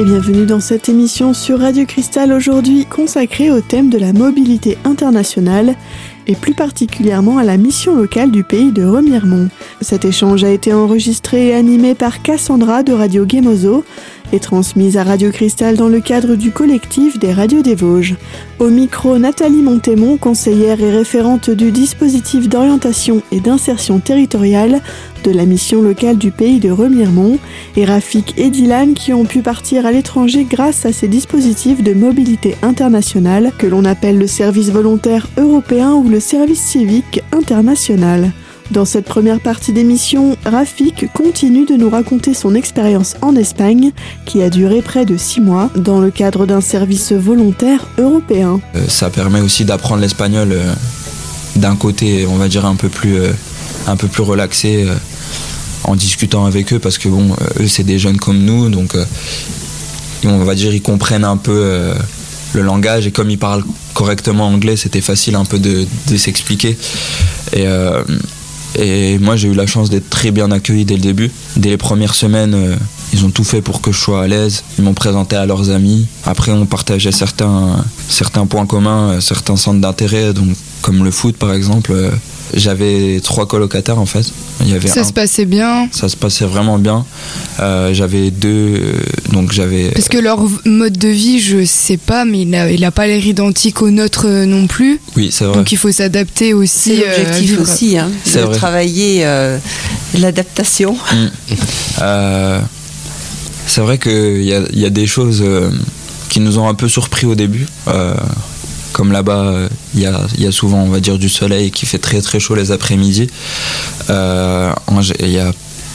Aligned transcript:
et 0.00 0.04
bienvenue 0.04 0.46
dans 0.46 0.60
cette 0.60 0.88
émission 0.88 1.34
sur 1.34 1.60
Radio 1.60 1.84
Cristal 1.84 2.32
aujourd'hui 2.32 2.86
consacrée 2.86 3.50
au 3.50 3.60
thème 3.60 3.90
de 3.90 3.98
la 3.98 4.14
mobilité 4.14 4.78
internationale 4.84 5.74
et 6.26 6.34
plus 6.36 6.54
particulièrement 6.54 7.36
à 7.36 7.44
la 7.44 7.58
mission 7.58 7.94
locale 7.94 8.30
du 8.30 8.42
pays 8.42 8.72
de 8.72 8.82
Remiremont. 8.82 9.50
Cet 9.82 10.06
échange 10.06 10.42
a 10.42 10.48
été 10.48 10.72
enregistré 10.72 11.48
et 11.48 11.54
animé 11.54 11.94
par 11.94 12.22
Cassandra 12.22 12.82
de 12.82 12.94
Radio 12.94 13.26
Gemozo 13.28 13.84
et 14.32 14.40
transmise 14.40 14.96
à 14.96 15.04
Radio 15.04 15.30
Cristal 15.30 15.76
dans 15.76 15.88
le 15.88 16.00
cadre 16.00 16.34
du 16.34 16.50
collectif 16.50 17.18
des 17.18 17.32
radios 17.32 17.62
des 17.62 17.74
Vosges. 17.74 18.16
Au 18.58 18.68
micro, 18.68 19.18
Nathalie 19.18 19.62
Montémont, 19.62 20.16
conseillère 20.16 20.80
et 20.80 20.90
référente 20.90 21.50
du 21.50 21.70
dispositif 21.70 22.48
d'orientation 22.48 23.22
et 23.32 23.40
d'insertion 23.40 23.98
territoriale 23.98 24.80
de 25.24 25.30
la 25.30 25.44
mission 25.44 25.82
locale 25.82 26.16
du 26.16 26.30
pays 26.30 26.60
de 26.60 26.70
Remiremont, 26.70 27.38
et 27.76 27.84
Rafik 27.84 28.34
et 28.38 28.50
Dylan 28.50 28.94
qui 28.94 29.12
ont 29.12 29.24
pu 29.24 29.42
partir 29.42 29.86
à 29.86 29.92
l'étranger 29.92 30.44
grâce 30.44 30.86
à 30.86 30.92
ces 30.92 31.08
dispositifs 31.08 31.82
de 31.82 31.92
mobilité 31.92 32.56
internationale 32.62 33.52
que 33.58 33.66
l'on 33.66 33.84
appelle 33.84 34.18
le 34.18 34.26
service 34.26 34.70
volontaire 34.70 35.28
européen 35.36 35.92
ou 35.92 36.08
le 36.08 36.20
service 36.20 36.60
civique 36.60 37.22
international. 37.32 38.32
Dans 38.70 38.84
cette 38.84 39.06
première 39.06 39.40
partie 39.40 39.72
d'émission, 39.72 40.36
Rafik 40.44 41.12
continue 41.12 41.66
de 41.66 41.74
nous 41.74 41.90
raconter 41.90 42.34
son 42.34 42.54
expérience 42.54 43.16
en 43.20 43.34
Espagne, 43.34 43.90
qui 44.26 44.42
a 44.42 44.48
duré 44.48 44.80
près 44.80 45.04
de 45.04 45.16
six 45.16 45.40
mois, 45.40 45.70
dans 45.74 45.98
le 45.98 46.12
cadre 46.12 46.46
d'un 46.46 46.60
service 46.60 47.10
volontaire 47.10 47.88
européen. 47.98 48.60
Euh, 48.76 48.86
ça 48.86 49.10
permet 49.10 49.40
aussi 49.40 49.64
d'apprendre 49.64 50.00
l'espagnol 50.02 50.52
euh, 50.52 50.72
d'un 51.56 51.74
côté, 51.74 52.26
on 52.28 52.36
va 52.36 52.46
dire, 52.46 52.64
un 52.64 52.76
peu 52.76 52.88
plus, 52.88 53.18
euh, 53.18 53.32
un 53.88 53.96
peu 53.96 54.06
plus 54.06 54.22
relaxé 54.22 54.86
en 55.82 55.96
discutant 55.96 56.46
avec 56.46 56.72
eux, 56.72 56.78
parce 56.78 56.98
que 56.98 57.08
bon, 57.08 57.34
eux, 57.58 57.66
c'est 57.66 57.82
des 57.82 57.98
jeunes 57.98 58.18
comme 58.18 58.38
nous, 58.38 58.68
donc 58.68 58.96
on 60.24 60.44
va 60.44 60.54
dire, 60.54 60.72
ils 60.72 60.82
comprennent 60.82 61.24
un 61.24 61.38
peu 61.38 61.92
le 62.52 62.62
langage, 62.62 63.08
et 63.08 63.10
comme 63.10 63.30
ils 63.30 63.38
parlent 63.38 63.64
correctement 63.94 64.46
anglais, 64.46 64.76
c'était 64.76 65.00
facile 65.00 65.34
un 65.34 65.44
peu 65.44 65.58
de, 65.58 65.86
s'expliquer. 66.16 66.76
Et 67.52 67.66
et 68.76 69.18
moi, 69.18 69.36
j'ai 69.36 69.48
eu 69.48 69.54
la 69.54 69.66
chance 69.66 69.90
d'être 69.90 70.08
très 70.10 70.30
bien 70.30 70.50
accueilli 70.50 70.84
dès 70.84 70.94
le 70.94 71.00
début. 71.00 71.30
Dès 71.56 71.70
les 71.70 71.76
premières 71.76 72.14
semaines, 72.14 72.54
euh, 72.54 72.76
ils 73.12 73.24
ont 73.24 73.30
tout 73.30 73.44
fait 73.44 73.62
pour 73.62 73.80
que 73.80 73.92
je 73.92 73.98
sois 73.98 74.22
à 74.22 74.28
l'aise. 74.28 74.62
Ils 74.78 74.84
m'ont 74.84 74.94
présenté 74.94 75.36
à 75.36 75.46
leurs 75.46 75.70
amis. 75.70 76.06
Après, 76.24 76.52
on 76.52 76.66
partageait 76.66 77.12
certains, 77.12 77.84
points 78.48 78.66
communs, 78.66 79.10
euh, 79.10 79.20
certains 79.20 79.56
centres 79.56 79.80
d'intérêt, 79.80 80.32
comme 80.82 81.04
le 81.04 81.10
foot 81.10 81.36
par 81.36 81.52
exemple. 81.52 81.92
Euh, 82.54 82.58
j'avais 82.58 83.20
trois 83.22 83.46
colocataires 83.46 83.98
en 83.98 84.06
fait. 84.06 84.32
Il 84.60 84.68
y 84.68 84.74
avait 84.74 84.88
ça 84.88 85.04
se 85.04 85.12
passait 85.12 85.44
bien 85.44 85.88
Ça 85.92 86.08
se 86.08 86.16
passait 86.16 86.44
vraiment 86.44 86.78
bien. 86.78 87.04
Euh, 87.60 87.92
j'avais 87.94 88.30
deux. 88.30 88.94
Donc 89.32 89.52
j'avais. 89.52 89.90
Parce 89.90 90.08
que 90.08 90.18
leur 90.18 90.40
mode 90.64 90.96
de 90.96 91.08
vie, 91.08 91.40
je 91.40 91.64
sais 91.64 91.96
pas, 91.96 92.24
mais 92.24 92.42
il 92.42 92.50
n'a 92.50 92.70
il 92.70 92.84
a 92.84 92.90
pas 92.90 93.06
l'air 93.06 93.24
identique 93.24 93.82
au 93.82 93.90
nôtre 93.90 94.26
euh, 94.26 94.46
non 94.46 94.66
plus. 94.66 95.00
Oui, 95.16 95.30
c'est 95.32 95.44
vrai. 95.44 95.56
Donc 95.56 95.72
il 95.72 95.78
faut 95.78 95.92
s'adapter 95.92 96.54
aussi. 96.54 96.96
C'est 96.96 97.06
euh, 97.06 97.24
l'objectif 97.24 97.60
aussi, 97.60 97.98
hein, 97.98 98.10
de 98.34 98.54
travailler 98.54 99.24
l'adaptation. 100.18 100.96
Mm. 101.12 101.26
c'est 103.66 103.80
vrai 103.80 103.98
qu'il 103.98 104.42
y 104.42 104.54
a, 104.54 104.62
y 104.72 104.84
a, 104.84 104.90
des 104.90 105.06
choses 105.06 105.44
qui 106.28 106.40
nous 106.40 106.58
ont 106.58 106.68
un 106.68 106.74
peu 106.74 106.88
surpris 106.88 107.26
au 107.26 107.34
début 107.34 107.66
comme 109.00 109.12
là-bas, 109.12 109.54
il 109.94 110.00
y 110.02 110.06
a, 110.06 110.52
souvent, 110.52 110.82
on 110.82 110.90
va 110.90 111.00
dire, 111.00 111.16
du 111.16 111.30
soleil 111.30 111.70
qui 111.70 111.86
fait 111.86 111.96
très 111.96 112.20
très 112.20 112.38
chaud 112.38 112.54
les 112.54 112.70
après-midi. 112.70 113.28
Euh, 114.10 114.74
il 115.20 115.30
y 115.30 115.38
a 115.38 115.52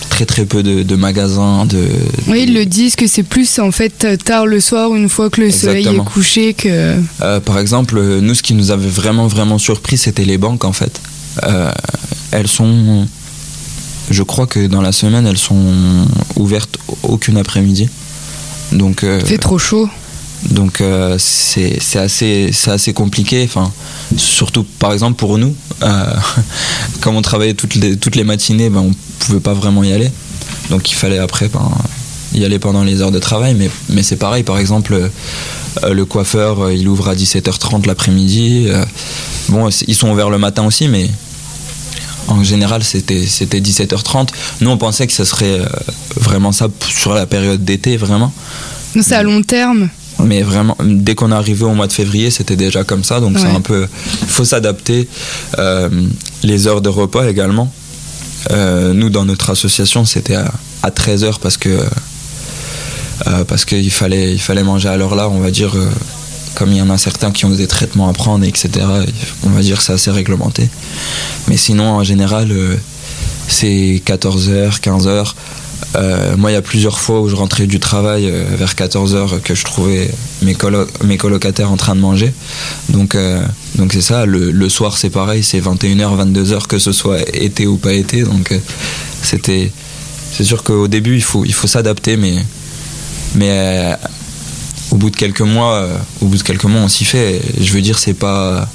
très 0.10 0.26
très 0.26 0.46
peu 0.46 0.64
de, 0.64 0.96
magasins. 0.96 1.68
De, 1.68 1.88
oui, 2.28 2.46
ils 2.48 2.56
le 2.56 2.66
disent 2.66 2.96
que 2.96 3.06
c'est 3.06 3.22
plus 3.22 3.60
en 3.60 3.70
fait 3.70 4.08
tard 4.26 4.48
le 4.48 4.60
soir, 4.60 4.96
une 4.96 5.08
fois 5.08 5.30
que 5.30 5.40
le 5.40 5.52
soleil 5.52 5.86
est 5.86 6.04
couché. 6.04 6.56
que. 6.56 7.00
Euh, 7.22 7.40
par 7.42 7.60
exemple, 7.60 8.02
nous, 8.02 8.34
ce 8.34 8.42
qui 8.42 8.56
nous 8.56 8.72
avait 8.72 8.90
vraiment 8.90 9.28
vraiment 9.28 9.60
surpris, 9.60 9.98
c'était 9.98 10.26
les 10.26 10.40
banques 10.40 10.66
en 10.66 10.74
fait. 10.74 11.00
Euh, 11.44 11.72
elles 12.32 12.48
sont. 12.48 13.08
Je 14.10 14.24
crois 14.24 14.48
que 14.48 14.66
dans 14.66 14.82
la 14.82 14.92
semaine, 14.92 15.28
elles 15.28 15.38
sont 15.38 16.08
ouvertes 16.38 16.80
aucune 17.04 17.38
après-midi. 17.38 17.88
Donc. 18.72 19.06
c'est 19.28 19.38
trop 19.38 19.60
chaud. 19.60 19.88
Donc 20.52 20.82
euh, 20.82 21.18
c'est 21.18 21.80
assez, 21.96 22.52
assez 22.68 22.94
compliqué, 22.94 23.44
enfin, 23.44 23.72
surtout 24.16 24.64
par 24.64 24.94
exemple 24.94 25.16
pour 25.16 25.38
nous, 25.38 25.56
euh, 25.82 26.14
comme 27.02 27.16
on 27.16 27.22
travaillait 27.22 27.56
toutes 27.56 27.76
les, 27.76 27.98
toutes 27.98 28.16
les 28.16 28.24
matinées, 28.24 28.70
ben, 28.70 28.82
on 28.82 28.92
pouvait 29.20 29.40
pas 29.40 29.54
vraiment 29.54 29.84
y 29.84 29.92
aller. 29.92 30.12
Donc 30.70 30.92
il 30.92 30.96
fallait 30.96 31.18
après 31.18 31.48
ben, 31.48 31.72
y 32.34 32.46
aller 32.46 32.60
pendant 32.60 32.84
les 32.84 33.02
heures 33.02 33.12
de 33.12 33.20
travail, 33.20 33.56
mais, 33.56 33.70
mais 33.90 34.04
c'est 34.04 34.18
pareil, 34.18 34.44
par 34.44 34.60
exemple, 34.60 34.94
euh, 34.94 35.94
le 35.94 36.06
coiffeur, 36.06 36.72
il 36.72 36.88
ouvre 36.88 37.10
à 37.10 37.16
17h30 37.16 37.88
l'après-midi. 37.88 38.68
bon, 39.50 39.70
ils 39.88 39.96
sont 39.96 40.12
ouverts 40.12 40.30
le 40.30 40.38
matin 40.38 40.66
aussi, 40.66 40.88
mais 40.88 41.10
en 42.28 42.44
général 42.44 42.84
c'était 42.84 43.20
17h30. 43.20 44.30
Nous 44.62 44.70
on 44.70 44.78
pensait 44.78 45.08
que 45.08 45.14
ce 45.14 45.26
serait 45.26 45.60
vraiment 46.16 46.52
ça 46.52 46.68
sur 46.88 47.14
la 47.14 47.26
période 47.26 47.64
d'été, 47.64 47.98
vraiment. 47.98 48.32
C'est 49.02 49.16
à 49.16 49.24
long 49.24 49.42
terme 49.42 49.90
mais 50.20 50.42
vraiment, 50.42 50.78
dès 50.84 51.16
qu'on 51.16 51.32
est 51.32 51.36
arrivé 51.36 51.66
au 51.66 51.74
mois 51.74 51.88
de 51.88 51.94
février, 51.94 52.32
c'était 52.32 52.56
déjà 52.56 52.84
comme 52.84 53.04
ça. 53.04 53.20
Donc 53.20 53.38
c'est 53.38 53.48
un 53.48 53.62
peu. 53.62 53.88
Il 54.22 54.28
faut 54.28 54.46
s'adapter. 54.46 55.08
Euh, 55.60 55.90
les 56.44 56.68
heures 56.68 56.82
de 56.82 56.90
repas 56.90 57.28
également. 57.28 57.72
Euh, 58.52 58.94
nous, 58.94 59.10
dans 59.10 59.26
notre 59.26 59.50
association, 59.50 60.06
c'était 60.06 60.36
à, 60.36 60.52
à 60.84 60.90
13h 60.90 61.40
parce 61.40 61.58
que. 61.58 61.70
Euh, 63.28 63.44
parce 63.46 63.66
qu'il 63.66 63.92
fallait, 63.92 64.34
il 64.34 64.42
fallait 64.42 64.64
manger 64.64 64.90
à 64.90 64.98
l'heure 64.98 65.16
là, 65.16 65.30
on 65.30 65.40
va 65.40 65.52
dire. 65.52 65.74
comme 66.56 66.72
il 66.72 66.78
y 66.78 66.82
en 66.82 66.90
a 66.90 66.98
certains 66.98 67.32
qui 67.32 67.46
ont 67.46 67.50
des 67.50 67.68
traitements 67.68 68.08
à 68.10 68.14
prendre, 68.14 68.46
etc. 68.46 68.70
On 69.44 69.50
va 69.50 69.62
dire 69.62 69.78
que 69.78 69.84
c'est 69.84 69.94
assez 69.94 70.12
réglementé. 70.12 70.70
Mais 71.48 71.58
sinon, 71.58 71.90
en 71.90 72.04
général, 72.04 72.54
c'est 73.48 74.02
14h, 74.06 74.80
15h. 74.80 75.34
Euh, 75.96 76.36
moi, 76.38 76.52
il 76.52 76.54
y 76.54 76.58
a 76.58 76.62
plusieurs 76.62 77.00
fois 77.00 77.22
où 77.22 77.30
je 77.30 77.36
rentrais 77.36 77.68
du 77.68 77.80
travail 77.80 78.30
euh, 78.30 78.44
vers 78.58 78.74
14h 78.74 79.40
que 79.42 79.56
je 79.56 79.64
trouvais 79.64 80.10
mes, 80.42 80.56
mes 81.04 81.18
colocataires 81.18 81.72
en 81.72 81.78
train 81.78 81.96
de 81.96 82.02
manger. 82.02 82.34
Donc, 82.90 83.16
euh, 83.16 83.42
donc 83.76 83.94
c'est 83.94 84.02
ça. 84.02 84.26
Le, 84.26 84.70
soir, 84.70 84.98
c'est 84.98 85.10
pareil, 85.10 85.44
c'est 85.44 85.60
21h, 85.60 86.34
22h, 86.34 86.68
que 86.68 86.80
ce 86.80 86.92
soit 86.92 87.22
été 87.34 87.68
ou 87.68 87.78
pas 87.78 87.94
été. 87.94 88.24
Donc, 88.24 88.54
c'était. 89.22 89.72
C'est 90.32 90.44
sûr 90.44 90.64
qu'au 90.64 90.90
début, 90.90 91.16
il 91.16 91.24
faut, 91.24 91.46
il 91.46 91.54
faut 91.54 91.68
s'adapter, 91.68 92.18
mais, 92.18 92.36
mais 93.36 93.96
au 94.92 94.98
bout 94.98 95.10
de 95.10 95.16
quelques 95.16 95.40
mois, 95.40 95.88
au 96.20 96.26
bout 96.26 96.38
de 96.38 96.44
quelques 96.44 96.66
mois, 96.66 96.82
on 96.82 96.90
s'y 96.90 97.06
fait. 97.06 97.42
Je 97.62 97.72
veux 97.72 97.82
dire, 97.82 97.98
c'est 97.98 98.14
pas 98.14 98.68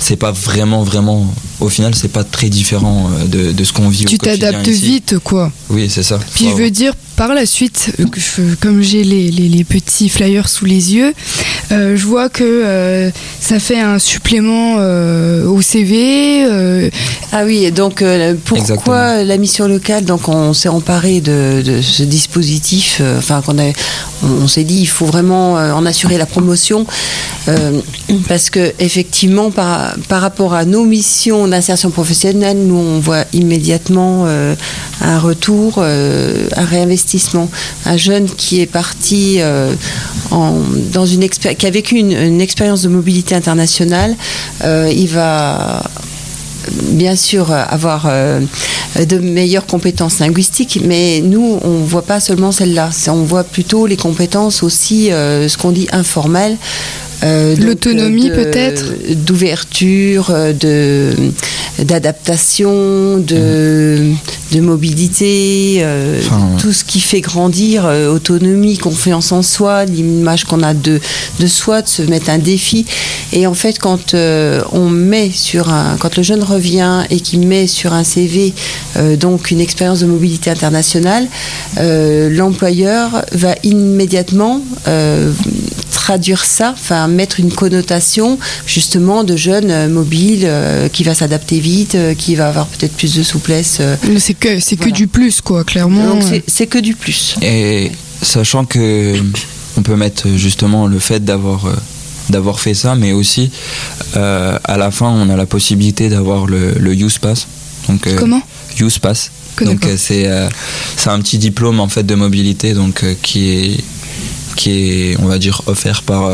c'est 0.00 0.16
pas 0.16 0.32
vraiment 0.32 0.82
vraiment 0.82 1.32
au 1.60 1.68
final 1.68 1.94
c'est 1.94 2.08
pas 2.08 2.24
très 2.24 2.48
différent 2.48 3.10
de, 3.26 3.52
de 3.52 3.64
ce 3.64 3.72
qu'on 3.72 3.88
vit 3.88 4.06
tu 4.06 4.18
t'adaptes 4.18 4.66
vite 4.66 5.18
quoi. 5.22 5.52
Oui 5.68 5.88
c'est 5.88 6.02
ça. 6.02 6.18
Puis 6.34 6.46
je 6.46 6.54
veux 6.54 6.70
dire 6.70 6.94
par 7.20 7.34
la 7.34 7.44
suite, 7.44 7.92
euh, 8.00 8.54
comme 8.62 8.80
j'ai 8.80 9.04
les, 9.04 9.64
petits 9.64 10.08
flyers 10.08 10.48
sous 10.48 10.64
les 10.64 10.94
yeux, 10.94 11.12
euh, 11.70 11.94
je 11.94 12.06
vois 12.06 12.30
que 12.30 12.42
euh, 12.42 13.10
ça 13.38 13.58
fait 13.58 13.78
un 13.78 13.98
supplément 13.98 14.76
au 15.44 15.60
CV. 15.60 16.46
Ah 17.32 17.44
oui, 17.44 17.70
donc 17.72 18.02
pourquoi 18.46 19.22
la 19.22 19.36
mission 19.36 19.68
locale 19.68 20.06
Donc 20.06 20.30
on 20.30 20.54
s'est 20.54 20.70
emparé 20.70 21.20
de, 21.20 21.80
ce 21.82 22.04
dispositif. 22.04 23.02
Enfin, 23.18 23.42
qu'on 23.44 23.56
on, 24.22 24.48
s'est 24.48 24.64
dit 24.64 24.80
il 24.80 24.88
faut 24.88 25.04
vraiment 25.04 25.54
en 25.54 25.84
assurer 25.84 26.16
la 26.16 26.26
promotion 26.26 26.86
parce 28.28 28.48
que 28.48 28.72
effectivement, 28.78 29.50
par, 29.50 29.94
par 30.08 30.22
rapport 30.22 30.54
à 30.54 30.64
nos 30.64 30.84
missions 30.84 31.46
d'insertion 31.48 31.90
professionnelle, 31.90 32.58
nous 32.66 32.76
on 32.76 32.98
voit 32.98 33.24
immédiatement 33.34 34.26
un 34.26 35.18
retour, 35.18 35.82
un 35.82 36.64
réinvestissement 36.64 37.09
un 37.86 37.96
jeune 37.96 38.26
qui 38.26 38.60
est 38.60 38.66
parti 38.66 39.36
euh, 39.38 39.74
dans 40.30 41.06
une 41.06 41.28
qui 41.28 41.66
a 41.66 41.70
vécu 41.70 41.96
une, 41.96 42.40
expérience 42.40 42.82
de 42.82 42.88
mobilité 42.88 43.34
internationale, 43.34 44.16
euh, 44.64 44.90
il 44.94 45.08
va 45.08 45.82
bien 46.92 47.16
sûr 47.16 47.50
avoir 47.52 48.06
euh, 48.06 48.40
de 49.08 49.18
meilleures 49.18 49.66
compétences 49.66 50.18
linguistiques, 50.18 50.80
mais 50.84 51.20
nous, 51.20 51.58
on 51.62 51.80
ne 51.80 51.84
voit 51.84 52.02
pas 52.02 52.20
seulement 52.20 52.52
celles-là, 52.52 52.90
on 53.08 53.22
voit 53.22 53.44
plutôt 53.44 53.86
les 53.86 53.96
compétences 53.96 54.62
aussi, 54.62 55.06
ce 55.10 55.56
qu'on 55.56 55.72
dit 55.72 55.88
informelles, 55.92 56.56
L'autonomie 57.22 58.30
peut-être? 58.30 58.84
D'ouverture, 59.14 60.32
de 60.58 61.12
d'adaptation, 61.78 63.18
de, 63.18 64.12
de 64.52 64.60
mobilité, 64.60 65.82
tout 66.58 66.72
ce 66.72 66.84
qui 66.84 67.00
fait 67.00 67.20
grandir, 67.22 67.90
autonomie, 68.10 68.76
confiance 68.76 69.32
en 69.32 69.42
soi, 69.42 69.86
l'image 69.86 70.44
qu'on 70.44 70.62
a 70.62 70.74
de, 70.74 71.00
de 71.38 71.46
soi, 71.46 71.80
de 71.80 71.88
se 71.88 72.02
mettre 72.02 72.28
un 72.28 72.38
défi. 72.38 72.84
Et 73.32 73.46
en 73.46 73.54
fait, 73.54 73.78
quand 73.78 74.14
on 74.14 74.88
met 74.90 75.30
sur 75.30 75.70
un, 75.70 75.96
quand 75.98 76.16
le 76.16 76.22
jeune 76.22 76.42
revient 76.42 77.04
et 77.08 77.20
qu'il 77.20 77.46
met 77.46 77.66
sur 77.66 77.94
un 77.94 78.04
CV 78.04 78.52
donc 79.18 79.50
une 79.50 79.60
expérience 79.60 80.00
de 80.00 80.06
mobilité 80.06 80.50
internationale, 80.50 81.26
l'employeur 81.78 83.24
va 83.32 83.54
immédiatement 83.62 84.60
traduire 86.10 86.44
ça, 86.44 86.74
enfin 86.76 87.06
mettre 87.06 87.38
une 87.38 87.52
connotation 87.52 88.36
justement 88.66 89.22
de 89.22 89.36
jeune 89.36 89.88
mobile 89.88 90.50
qui 90.92 91.04
va 91.04 91.14
s'adapter 91.14 91.60
vite, 91.60 91.96
qui 92.18 92.34
va 92.34 92.48
avoir 92.48 92.66
peut-être 92.66 92.96
plus 92.96 93.14
de 93.14 93.22
souplesse. 93.22 93.80
c'est 94.18 94.34
que 94.34 94.58
c'est 94.58 94.74
que 94.74 94.90
du 94.90 95.06
plus 95.06 95.40
quoi, 95.40 95.62
clairement. 95.62 96.18
c'est 96.48 96.66
que 96.66 96.78
du 96.78 96.96
plus. 96.96 97.36
Et 97.42 97.92
sachant 98.22 98.64
que 98.64 99.14
on 99.76 99.82
peut 99.82 99.94
mettre 99.94 100.26
justement 100.34 100.88
le 100.88 100.98
fait 100.98 101.24
d'avoir 101.24 101.60
d'avoir 102.28 102.58
fait 102.58 102.74
ça, 102.74 102.96
mais 102.96 103.12
aussi 103.12 103.52
à 104.14 104.76
la 104.76 104.90
fin 104.90 105.10
on 105.10 105.30
a 105.30 105.36
la 105.36 105.46
possibilité 105.46 106.08
d'avoir 106.08 106.46
le, 106.46 106.72
le 106.72 106.92
Use 106.92 107.18
Pass. 107.18 107.46
Donc, 107.88 108.08
Comment? 108.16 108.42
Use 108.80 108.98
Pass. 108.98 109.30
Donc 109.60 109.86
c'est 109.96 110.28
c'est 110.96 111.10
un 111.10 111.20
petit 111.20 111.38
diplôme 111.38 111.78
en 111.78 111.88
fait 111.88 112.02
de 112.02 112.16
mobilité 112.16 112.74
donc 112.74 113.04
qui 113.22 113.50
est 113.50 113.84
qui 114.56 114.70
est 114.70 115.16
on 115.20 115.26
va 115.26 115.38
dire 115.38 115.62
offert 115.66 116.02
par 116.02 116.30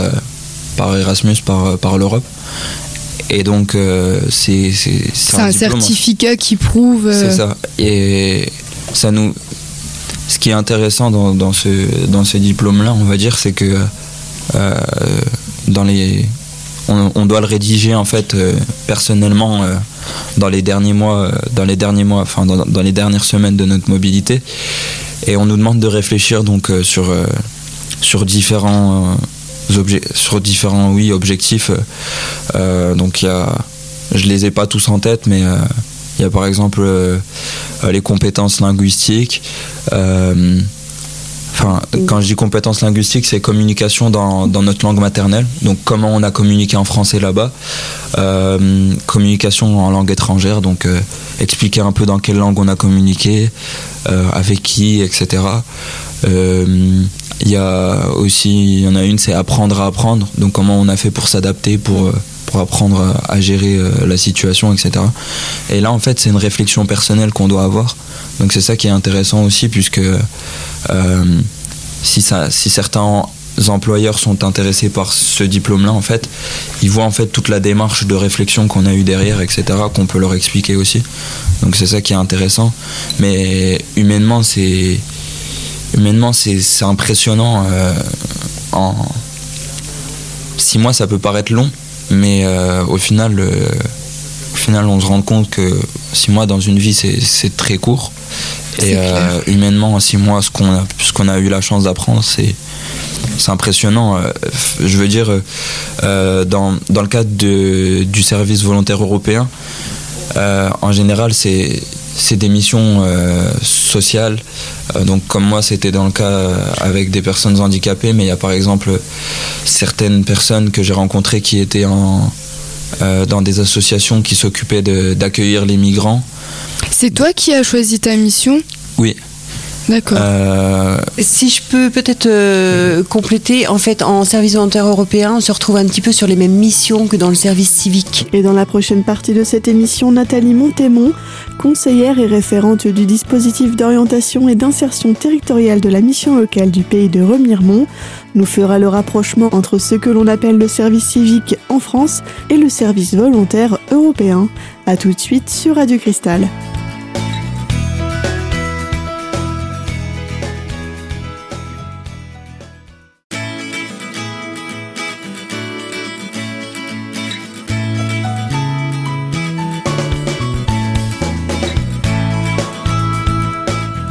par 0.77 0.97
Erasmus 0.97 1.37
par 1.45 1.79
par 1.79 1.99
l'Europe. 1.99 2.25
Et 3.31 3.43
donc 3.43 3.77
c'est 4.31 4.73
c'est 4.73 5.37
un, 5.37 5.47
un 5.47 5.53
certificat 5.53 6.37
qui 6.37 6.57
prouve 6.57 7.11
C'est 7.13 7.33
ça. 7.33 7.57
Et 7.79 8.51
ça 8.93 9.11
nous 9.11 9.35
ce 10.29 10.39
qui 10.39 10.51
est 10.51 10.55
intéressant 10.55 11.11
dans, 11.11 11.35
dans 11.35 11.53
ce 11.53 12.07
dans 12.07 12.25
ce 12.25 12.37
diplôme 12.37 12.83
là, 12.83 12.93
on 12.93 13.05
va 13.05 13.17
dire 13.17 13.39
c'est 13.39 13.53
que 13.53 13.77
dans 15.69 15.85
les 15.85 16.27
on, 16.89 17.11
on, 17.17 17.27
doit 17.27 17.41
le 17.41 17.47
rédiger 17.47 17.97
en 17.97 18.05
fait 18.05 18.37
personnellement 18.87 19.67
dans 20.37 20.49
les 20.49 20.62
derniers 20.62 20.93
mois, 20.93 21.31
dans 21.53 21.65
les 21.65 21.77
derniers 21.77 22.05
mois, 22.05 22.23
enfin 22.23 22.47
dans, 22.47 22.65
dans, 22.65 22.83
les 22.83 22.93
dernières 22.93 23.25
semaines 23.25 23.57
de 23.57 23.65
notre 23.65 23.91
mobilité, 23.91 24.43
et 25.27 25.37
on 25.37 25.47
nous 25.47 25.57
demande 25.57 25.79
de 25.79 25.87
réfléchir 25.87 26.45
donc 26.45 26.71
euh, 26.71 26.83
sur 26.83 27.11
euh, 27.11 27.25
sur 28.01 28.25
différents 28.25 29.17
euh, 29.71 29.79
objets, 29.79 30.01
sur 30.15 30.41
différents 30.41 30.93
oui 30.93 31.13
objectifs. 31.13 31.71
donc 32.55 33.23
il 33.23 33.27
y 33.27 33.29
a, 33.29 33.53
je 34.15 34.27
les 34.27 34.45
ai 34.45 34.51
pas 34.51 34.67
tous 34.67 34.89
en 34.89 34.99
tête, 34.99 35.27
mais 35.27 35.41
il 36.19 36.23
y 36.23 36.25
a 36.25 36.31
par 36.31 36.47
exemple 36.47 36.83
les 37.91 38.01
compétences 38.01 38.61
linguistiques. 38.61 39.43
Quand 42.07 42.21
je 42.21 42.27
dis 42.27 42.35
compétences 42.35 42.83
linguistiques, 42.83 43.27
c'est 43.27 43.41
communication 43.41 44.11
dans, 44.11 44.47
dans, 44.47 44.63
notre 44.63 44.85
langue 44.85 45.01
maternelle. 45.01 45.47
Donc, 45.63 45.79
comment 45.85 46.15
on 46.15 46.23
a 46.23 46.31
communiqué 46.31 46.77
en 46.77 46.85
français 46.85 47.19
là-bas. 47.19 47.51
Euh, 48.19 48.93
communication 49.07 49.81
en 49.81 49.91
langue 49.91 50.11
étrangère, 50.11 50.61
donc 50.61 50.87
euh, 50.87 51.01
expliquer 51.41 51.81
un 51.81 51.93
peu 51.93 52.05
dans 52.05 52.19
quelle 52.19 52.37
langue 52.37 52.59
on 52.59 52.69
a 52.69 52.77
communiqué, 52.77 53.51
euh, 54.09 54.29
avec 54.33 54.63
qui, 54.63 55.01
etc. 55.01 55.43
Il 56.26 57.50
y 57.50 57.56
a 57.56 58.08
aussi, 58.17 58.84
en 58.88 58.96
a 58.96 59.05
une, 59.05 59.19
c'est 59.19 59.32
apprendre 59.32 59.81
à 59.81 59.87
apprendre. 59.87 60.26
Donc, 60.38 60.52
comment 60.52 60.81
on 60.81 60.88
a 60.88 60.96
fait 60.96 61.11
pour 61.11 61.28
s'adapter, 61.28 61.78
pour 61.78 62.12
pour 62.46 62.61
apprendre 62.61 63.17
à 63.28 63.40
gérer 63.40 63.76
la 64.06 64.17
situation, 64.17 64.73
etc. 64.73 65.05
Et 65.69 65.81
là, 65.81 65.90
en 65.90 65.99
fait, 65.99 66.20
c'est 66.20 66.31
une 66.31 66.37
réflexion 66.37 66.87
personnelle 66.87 67.32
qu'on 67.32 67.49
doit 67.49 67.64
avoir. 67.64 67.96
Donc 68.40 68.52
c'est 68.52 68.61
ça 68.61 68.76
qui 68.76 68.87
est 68.87 68.90
intéressant 68.90 69.44
aussi, 69.44 69.69
puisque 69.69 70.00
euh, 70.90 71.25
si, 72.02 72.23
ça, 72.23 72.50
si 72.50 72.70
certains 72.70 73.23
employeurs 73.69 74.19
sont 74.19 74.44
intéressés 74.44 74.90
par 74.90 75.12
ce 75.12 75.43
diplôme-là, 75.43 75.93
en 75.93 76.02
fait, 76.02 76.28
ils 76.82 76.90
voient 76.90 77.05
en 77.05 77.11
fait 77.11 77.26
toute 77.26 77.49
la 77.49 77.61
démarche 77.61 78.06
de 78.06 78.14
réflexion 78.14 78.69
qu'on 78.69 78.84
a 78.87 78.93
eu 78.93 79.02
derrière, 79.02 79.40
etc., 79.40 79.64
qu'on 79.94 80.06
peut 80.06 80.19
leur 80.19 80.34
expliquer 80.34 80.76
aussi. 80.76 81.02
Donc 81.62 81.76
c'est 81.76 81.87
ça 81.87 82.00
qui 82.02 82.12
est 82.12 82.17
intéressant. 82.17 82.73
Mais 83.19 83.81
humainement, 83.96 84.43
c'est 84.43 85.00
humainement 85.94 86.33
c'est 86.33 86.85
impressionnant. 86.85 87.65
Euh, 87.71 87.93
en 88.73 88.94
six 90.59 90.79
mois, 90.79 90.93
ça 90.93 91.06
peut 91.06 91.19
paraître 91.19 91.53
long, 91.53 91.71
mais 92.11 92.44
euh, 92.44 92.85
au 92.85 92.99
final, 92.99 93.38
euh, 93.38 93.50
au 94.53 94.56
final, 94.56 94.87
on 94.87 95.00
se 95.00 95.06
rend 95.06 95.23
compte 95.23 95.50
que 95.50 95.79
six 96.12 96.31
mois 96.31 96.47
dans 96.47 96.61
une 96.61 96.79
vie, 96.79 96.94
c'est 96.94 97.56
très 97.56 97.79
court. 97.79 98.12
Et 98.83 98.94
humainement, 99.47 99.94
en 99.94 100.00
six 100.00 100.19
mois, 100.19 100.43
ce 100.43 100.50
qu'on 100.50 100.71
a, 100.71 100.85
ce 101.03 101.12
qu'on 101.12 101.29
a 101.29 101.38
eu 101.38 101.49
la 101.49 101.62
chance 101.62 101.85
d'apprendre, 101.85 102.23
c'est 102.23 102.55
c'est 103.38 103.50
impressionnant. 103.50 104.21
Je 104.81 104.99
veux 104.99 105.09
dire, 105.09 105.31
dans, 106.03 106.77
dans, 106.91 107.03
le 107.03 107.09
cadre 107.09 107.31
de, 107.31 108.05
du 108.05 108.23
service 108.23 108.62
volontaire 108.62 109.03
européen, 109.03 109.49
en 110.37 110.93
général, 110.93 111.33
c'est 111.33 111.83
c'est 112.17 112.37
des 112.37 112.49
missions 112.49 113.03
euh, 113.05 113.53
sociales. 113.63 114.39
Euh, 114.95 115.05
donc 115.05 115.27
comme 115.27 115.45
moi, 115.45 115.63
c'était 115.63 115.93
dans 115.93 116.05
le 116.05 116.11
cas 116.11 116.51
avec 116.79 117.11
des 117.11 117.23
personnes 117.23 117.61
handicapées, 117.61 118.13
mais 118.13 118.25
il 118.25 118.29
y 118.29 118.31
a 118.31 118.37
par 118.37 118.53
exemple 118.53 118.99
certaines 119.65 120.25
personnes 120.25 120.71
que 120.71 120.83
j'ai 120.83 120.95
rencontrées 120.95 121.41
qui 121.41 121.59
étaient 121.59 121.85
en, 121.85 122.33
euh, 123.03 123.27
dans 123.27 123.43
des 123.43 123.61
associations 123.61 124.23
qui 124.23 124.35
s'occupaient 124.35 124.83
d'accueillir 125.15 125.67
les 125.67 125.77
migrants. 125.77 126.23
C'est 126.91 127.11
toi 127.11 127.33
qui 127.33 127.53
as 127.53 127.63
choisi 127.63 128.01
ta 128.01 128.17
mission? 128.17 128.61
Oui. 128.97 129.17
D'accord. 129.88 130.19
Euh... 130.21 130.99
Si 131.19 131.49
je 131.49 131.62
peux 131.62 131.91
peut-être 131.91 132.27
euh, 132.27 133.03
compléter, 133.03 133.69
en 133.69 133.79
fait, 133.79 134.03
en 134.03 134.25
service 134.25 134.55
volontaire 134.55 134.87
européen, 134.87 135.35
on 135.37 135.41
se 135.41 135.53
retrouve 135.53 135.77
un 135.77 135.87
petit 135.87 136.00
peu 136.00 136.12
sur 136.12 136.27
les 136.27 136.37
mêmes 136.37 136.53
missions 136.53 137.06
que 137.06 137.17
dans 137.17 137.29
le 137.29 137.35
service 137.35 137.71
civique. 137.71 138.27
Et 138.33 138.43
dans 138.43 138.53
la 138.53 138.67
prochaine 138.67 139.05
partie 139.05 139.33
de 139.33 139.44
cette 139.44 139.69
émission, 139.69 140.12
Nathalie 140.12 140.55
Montémont, 140.55 141.12
conseillère 141.59 142.19
et 142.19 142.27
référente 142.27 142.87
du 142.87 143.06
dispositif 143.06 143.77
d'orientation 143.77 144.49
et 144.49 144.55
d'insertion 144.55 145.15
territoriale 145.15 145.81
de 145.81 145.88
la 145.88 146.00
mission 146.00 146.37
locale 146.37 146.71
du 146.71 146.83
pays 146.83 147.09
de 147.09 147.23
Remiremont, 147.23 147.87
nous 148.35 148.47
fera 148.47 148.79
le 148.79 148.88
rapprochement 148.88 149.49
entre 149.53 149.79
ce 149.79 149.94
que 149.94 150.11
l'on 150.11 150.27
appelle 150.27 150.59
le 150.59 150.69
service 150.69 151.06
civique 151.06 151.56
en 151.69 151.81
France 151.81 152.23
et 152.50 152.56
le 152.56 152.69
service 152.69 153.15
volontaire 153.15 153.79
européen. 153.91 154.49
A 154.87 154.97
tout 154.97 155.12
de 155.12 155.21
suite 155.21 155.49
sur 155.49 155.77
Radio 155.77 155.99
Cristal. 155.99 156.47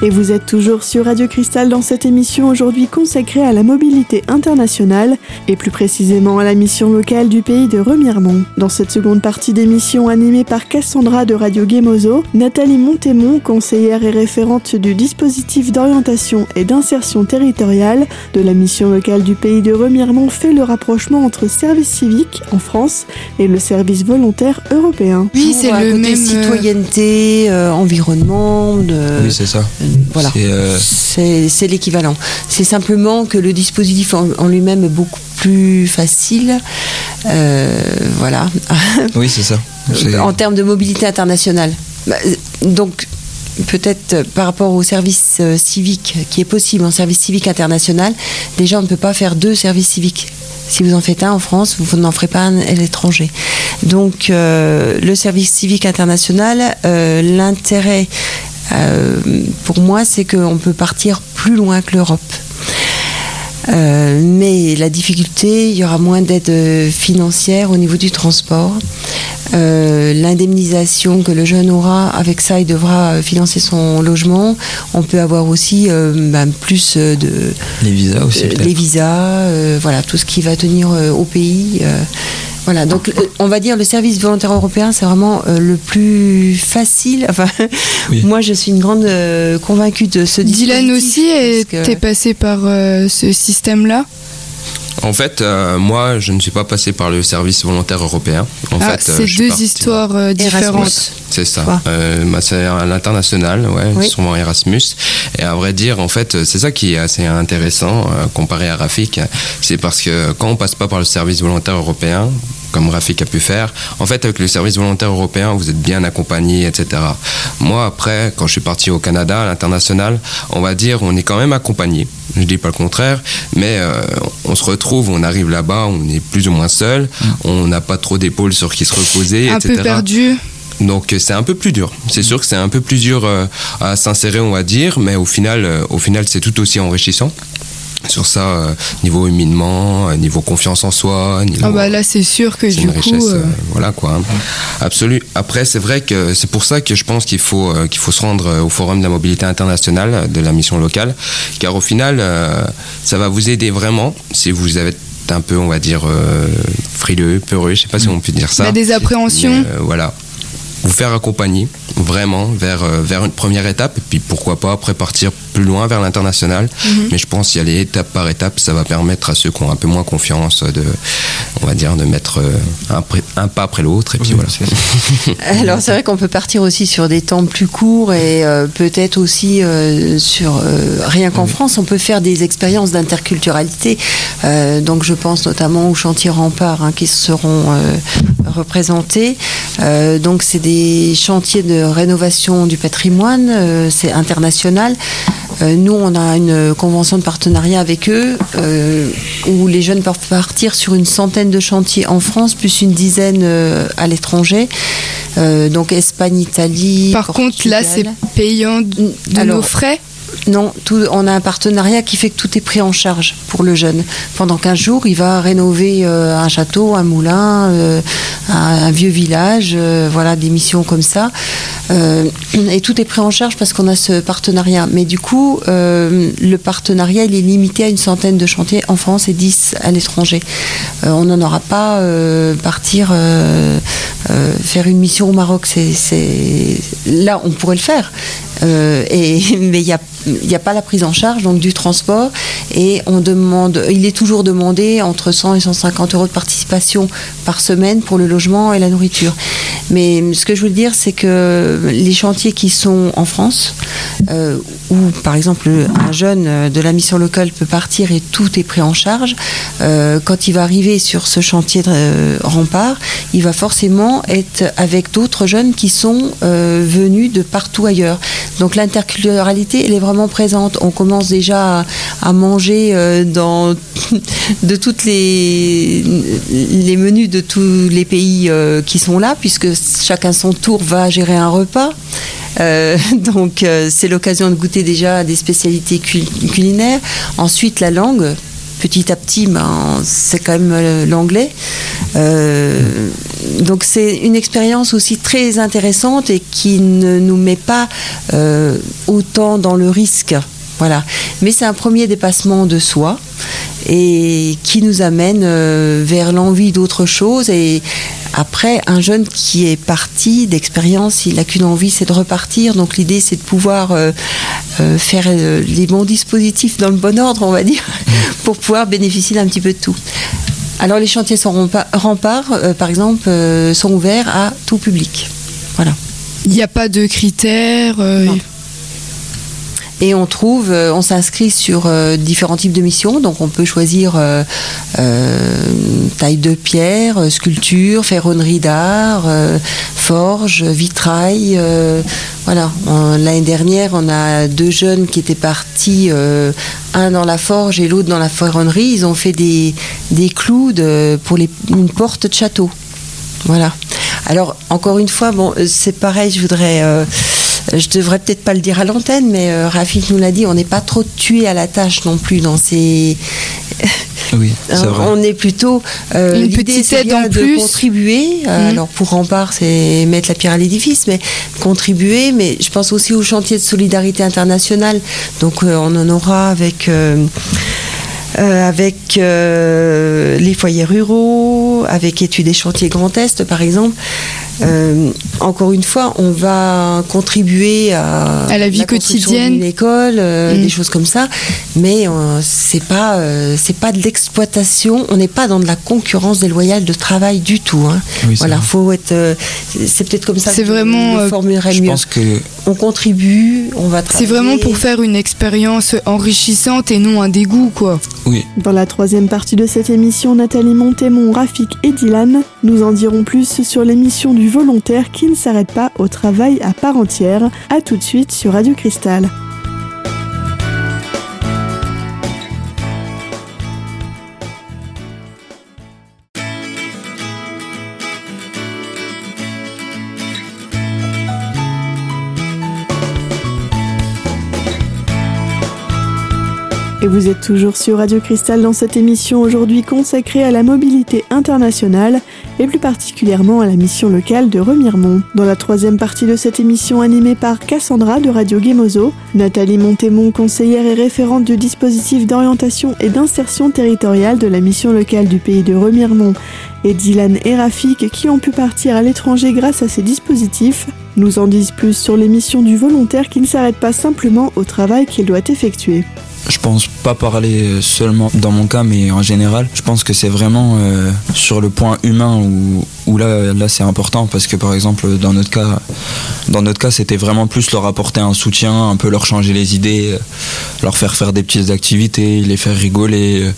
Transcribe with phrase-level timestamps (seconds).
[0.06, 4.24] Et vous êtes toujours sur Radio Cristal dans cette émission aujourd'hui consacrée à la mobilité
[4.28, 8.44] internationale et plus précisément à la mission locale du pays de Remiremont.
[8.56, 14.12] Dans cette seconde partie d'émission animée par Cassandra de Radio Gemozo, Nathalie Montémont, conseillère et
[14.12, 20.30] référente du dispositif d'orientation et d'insertion territoriale de la mission locale du pays de Remiremont,
[20.30, 23.08] fait le rapprochement entre service civique en France
[23.40, 25.30] et le service volontaire européen.
[25.34, 28.78] Oui, c'est le même citoyenneté, euh, environnement.
[28.78, 29.24] De...
[29.24, 29.66] Oui, c'est ça.
[30.14, 30.32] Voilà,
[30.80, 32.16] c'est l'équivalent.
[32.48, 36.60] C'est simplement que le dispositif en, en lui-même est beaucoup plus facile.
[37.26, 37.82] Euh,
[38.18, 38.50] voilà.
[39.16, 39.60] Oui, c'est ça.
[40.22, 41.74] en termes de mobilité internationale.
[42.62, 43.08] Donc,
[43.68, 48.14] peut-être par rapport au service civique qui est possible en service civique international,
[48.58, 50.28] déjà on ne peut pas faire deux services civiques.
[50.68, 53.30] Si vous en faites un en France, vous n'en ferez pas un à l'étranger.
[53.84, 58.08] Donc euh, le service civique international, euh, l'intérêt
[58.72, 59.18] euh,
[59.64, 62.20] pour moi, c'est qu'on peut partir plus loin que l'Europe.
[63.68, 68.74] mais la difficulté, il y aura moins d'aide financière au niveau du transport.
[69.54, 74.58] L'indemnisation que le jeune aura, avec ça, il devra financer son logement.
[74.94, 77.54] On peut avoir aussi ben, plus de...
[77.84, 78.48] Les visas aussi.
[78.48, 81.82] les visas, voilà, tout ce qui va tenir au pays.
[82.66, 86.56] Voilà, donc euh, on va dire le service volontaire européen, c'est vraiment euh, le plus
[86.58, 87.28] facile.
[87.36, 87.48] Enfin,
[88.24, 90.80] moi, je suis une grande euh, convaincue de ce dispositif.
[90.80, 94.06] Dylan aussi, est passé par ce système-là
[95.04, 95.44] en fait,
[95.78, 98.48] moi, je ne suis pas passé par le service volontaire européen.
[98.72, 101.12] En ah, c'est deux histoires différentes.
[101.30, 101.82] C'est ça.
[102.40, 104.10] c'est à l'international, ouais, oui.
[104.10, 104.82] sûrement Erasmus.
[105.38, 109.20] Et à vrai dire, en fait, c'est ça qui est assez intéressant comparé à Rafik.
[109.62, 112.30] C'est parce que quand on passe pas par le service volontaire européen,
[112.76, 113.74] comme Rafik a pu faire.
[114.00, 117.02] En fait, avec le service volontaire européen, vous êtes bien accompagné, etc.
[117.62, 121.24] Moi, après, quand je suis parti au Canada, à l'international, on va dire, on est
[121.24, 122.06] quand même accompagné.
[122.36, 123.24] Je dis pas le contraire,
[123.56, 124.02] mais euh,
[124.44, 127.26] on se retrouve, on arrive là-bas, on est plus ou moins seul, mm.
[127.46, 129.76] on n'a pas trop d'épaules sur qui se reposer, un etc.
[129.76, 130.36] Un peu perdu.
[130.82, 131.94] Donc c'est un peu plus dur.
[132.12, 133.46] C'est sûr que c'est un peu plus dur euh,
[133.80, 137.32] à s'insérer, on va dire, mais au final, euh, au final, c'est tout aussi enrichissant
[138.10, 141.44] sur ça, euh, niveau huminement, euh, niveau confiance en soi.
[141.64, 144.22] ah bah là, c'est sûr que du coup, euh, voilà quoi.
[144.82, 145.22] Absolu.
[145.36, 148.22] Après, c'est vrai que c'est pour ça que je pense qu'il faut qu'il faut se
[148.22, 151.16] rendre au forum de la mobilité internationale de la mission locale,
[151.60, 152.22] car au final,
[153.04, 154.96] ça va vous aider vraiment si vous avez
[155.30, 156.04] un peu, on va dire,
[156.94, 158.64] frileux, peureux, je sais pas si on peut dire ça.
[158.64, 159.66] Il y a des appréhensions.
[159.80, 160.14] voilà,
[160.86, 164.94] vous faire accompagner vraiment vers, euh, vers une première étape et puis pourquoi pas après
[164.94, 166.70] partir plus loin vers l'international.
[166.86, 167.08] Mhm.
[167.12, 169.72] Mais je pense qu'y aller étape par étape, ça va permettre à ceux qui ont
[169.72, 170.84] un peu moins confiance de,
[171.62, 172.52] on va dire, de mettre euh,
[172.92, 173.04] un,
[173.42, 174.50] un pas après l'autre et puis voilà.
[175.60, 179.18] Alors c'est vrai qu'on peut partir aussi sur des temps plus courts et euh, peut-être
[179.18, 179.62] aussi
[180.20, 180.62] sur
[181.08, 183.98] rien qu'en France, on peut faire des expériences d'interculturalité.
[184.82, 187.76] donc je pense notamment aux chantiers remparts hein, qui seront
[188.56, 189.38] représentés.
[190.24, 194.96] donc c'est des chantiers de rénovation du patrimoine, euh, c'est international.
[195.62, 199.10] Euh, nous, on a une convention de partenariat avec eux euh,
[199.48, 203.44] où les jeunes peuvent partir sur une centaine de chantiers en France, plus une dizaine
[203.98, 204.68] à l'étranger.
[205.38, 207.12] donc Espagne, Italie.
[207.14, 210.00] Par contre, là, c'est payant de nos frais?
[210.48, 210.74] Non,
[211.12, 214.04] on a un partenariat qui fait que tout est pris en charge pour le jeune.
[214.36, 218.02] Pendant 15 jours, il va rénover euh, un château, un moulin, euh,
[218.50, 221.32] un, vieux village, euh, voilà, des missions comme ça.
[221.90, 224.88] et tout est pris en charge parce qu'on a ce partenariat.
[224.92, 229.28] Mais du coup, le partenariat, il est limité à une centaine de chantiers en France
[229.28, 230.40] et 10 à l'étranger.
[231.04, 232.02] on n'en aura pas
[232.64, 233.14] partir
[234.64, 235.68] faire une mission au Maroc.
[237.08, 238.12] Là, on pourrait le faire.
[238.62, 242.32] mais il y a il n'y a pas la prise en charge du transport
[242.74, 247.08] et on demande, il est toujours demandé entre 100 et 150 euros de participation
[247.46, 249.34] par semaine pour le logement et la nourriture.
[249.92, 253.76] Mais ce que je veux dire, c'est que les chantiers qui sont en France,
[254.30, 254.58] euh,
[254.90, 255.70] où par exemple
[256.08, 259.36] un jeune de la mission locale peut partir et tout est pris en charge,
[259.82, 262.98] euh, quand il va arriver sur ce chantier de euh, rempart,
[263.34, 268.20] il va forcément être avec d'autres jeunes qui sont venus de partout ailleurs.
[268.60, 270.78] Donc l'interculturalité, elle est vraiment présente.
[270.82, 271.86] On commence déjà
[272.22, 273.76] à, manger euh, dans
[274.64, 276.04] de toutes les,
[276.98, 279.68] menus de tous les pays euh, qui sont là, puisque
[280.02, 281.90] chacun son tour va gérer un repas.
[282.60, 287.00] Euh, donc c'est l'occasion de goûter déjà des spécialités culinaires.
[287.38, 288.36] Ensuite la langue,
[288.88, 291.50] petit à petit, ben, c'est quand même l'anglais.
[293.62, 297.90] donc c'est une expérience aussi très intéressante et qui ne nous met pas
[299.08, 300.36] autant dans le risque
[300.78, 301.04] voilà.
[301.42, 303.18] Mais c'est un premier dépassement de soi
[303.88, 307.50] et qui nous amène euh, vers l'envie d'autre chose.
[308.36, 312.74] Après, un jeune qui est parti d'expérience, il n'a qu'une envie, c'est de repartir.
[312.76, 314.12] Donc l'idée, c'est de pouvoir euh,
[314.82, 317.84] euh, faire les bons dispositifs dans le bon ordre, on va dire,
[318.44, 319.96] pour pouvoir bénéficier d'un petit peu de tout.
[320.80, 323.30] Alors les chantiers sont remparts, par exemple,
[323.74, 325.30] sont ouverts à tout public.
[325.78, 325.94] Voilà.
[326.46, 327.96] Il n'y a pas de critères
[330.02, 333.20] et on trouve, euh, on s'inscrit sur euh, différents types de missions.
[333.20, 334.44] Donc on peut choisir euh,
[336.18, 339.24] taille de pierre, sculpture, ferronnerie d'art,
[339.96, 341.60] forge, vitrail.
[342.46, 342.72] voilà.
[343.18, 346.10] L'année dernière, on a deux jeunes qui étaient partis,
[346.94, 348.92] un dans la forge et l'autre dans la ferronnerie.
[348.94, 349.74] Ils ont fait des,
[350.12, 352.70] des clous de, pour les, une porte de château.
[353.46, 353.74] Voilà.
[354.28, 356.32] Alors encore une fois, bon, c'est pareil.
[356.32, 357.06] Je voudrais
[357.74, 360.54] je devrais peut-être pas le dire à l'antenne, mais euh, Rafik nous l'a dit, on
[360.54, 363.18] n'est pas trop tué à la tâche non plus dans ces,
[364.34, 365.06] Oui, c'est hein, vrai.
[365.10, 365.82] On est plutôt
[366.16, 367.58] euh, une petite aide en de plus.
[367.58, 368.42] contribuer.
[368.44, 368.50] Mhm.
[368.50, 371.20] Alors pour Rempart, c'est mettre la pierre à l'édifice, mais
[371.60, 372.32] contribuer.
[372.32, 375.00] Mais je pense aussi au chantier de solidarité internationale.
[375.42, 376.90] Donc on en aura avec.
[378.38, 383.96] Euh, avec euh, les foyers ruraux, avec études et chantiers Grand Est par exemple.
[384.62, 390.62] Euh, encore une fois, on va contribuer à, à la vie quotidienne, d'une école, mm.
[390.62, 391.28] des choses comme ça,
[391.76, 392.06] mais
[392.42, 393.20] c'est pas
[393.58, 395.06] c'est pas de l'exploitation.
[395.10, 397.86] On n'est pas dans de la concurrence déloyale de travail du tout.
[397.90, 398.02] Hein.
[398.28, 399.14] Oui, voilà, faut être.
[399.86, 400.52] c'est peut-être comme ça.
[400.52, 401.20] C'est vraiment.
[401.20, 401.90] Je formulerais je mieux.
[401.90, 404.04] pense que on contribue, on va.
[404.10, 408.00] C'est vraiment pour faire une expérience enrichissante et non un dégoût, quoi.
[408.26, 408.46] Oui.
[408.58, 413.24] Dans la troisième partie de cette émission, Nathalie Montémont, Rafik et Dylan nous en diront
[413.24, 417.50] plus sur l'émission du volontaire qui ne s'arrête pas au travail à part entière.
[417.70, 419.30] A tout de suite sur Radio Cristal.
[437.06, 441.24] Et vous êtes toujours sur Radio Cristal dans cette émission aujourd'hui consacrée à la mobilité
[441.30, 442.20] internationale
[442.58, 445.22] et plus particulièrement à la mission locale de Remiremont.
[445.36, 450.32] Dans la troisième partie de cette émission animée par Cassandra de Radio Guémozo, Nathalie Montémont,
[450.32, 455.62] conseillère et référente du dispositif d'orientation et d'insertion territoriale de la mission locale du pays
[455.62, 456.34] de Remiremont
[456.84, 461.46] et Dylan et qui ont pu partir à l'étranger grâce à ces dispositifs nous en
[461.46, 465.26] disent plus sur les missions du volontaire qui ne s'arrête pas simplement au travail qu'il
[465.26, 466.04] doit effectuer
[466.50, 470.30] je pense pas parler seulement dans mon cas, mais en général, je pense que c'est
[470.30, 472.42] vraiment euh, sur le point humain
[473.08, 475.80] où, là, là c'est important parce que par exemple dans notre cas,
[476.50, 479.76] dans notre cas, c'était vraiment plus leur apporter un soutien, un peu leur changer les
[479.76, 480.18] idées,
[480.84, 483.52] leur faire faire des petites activités, les faire rigoler,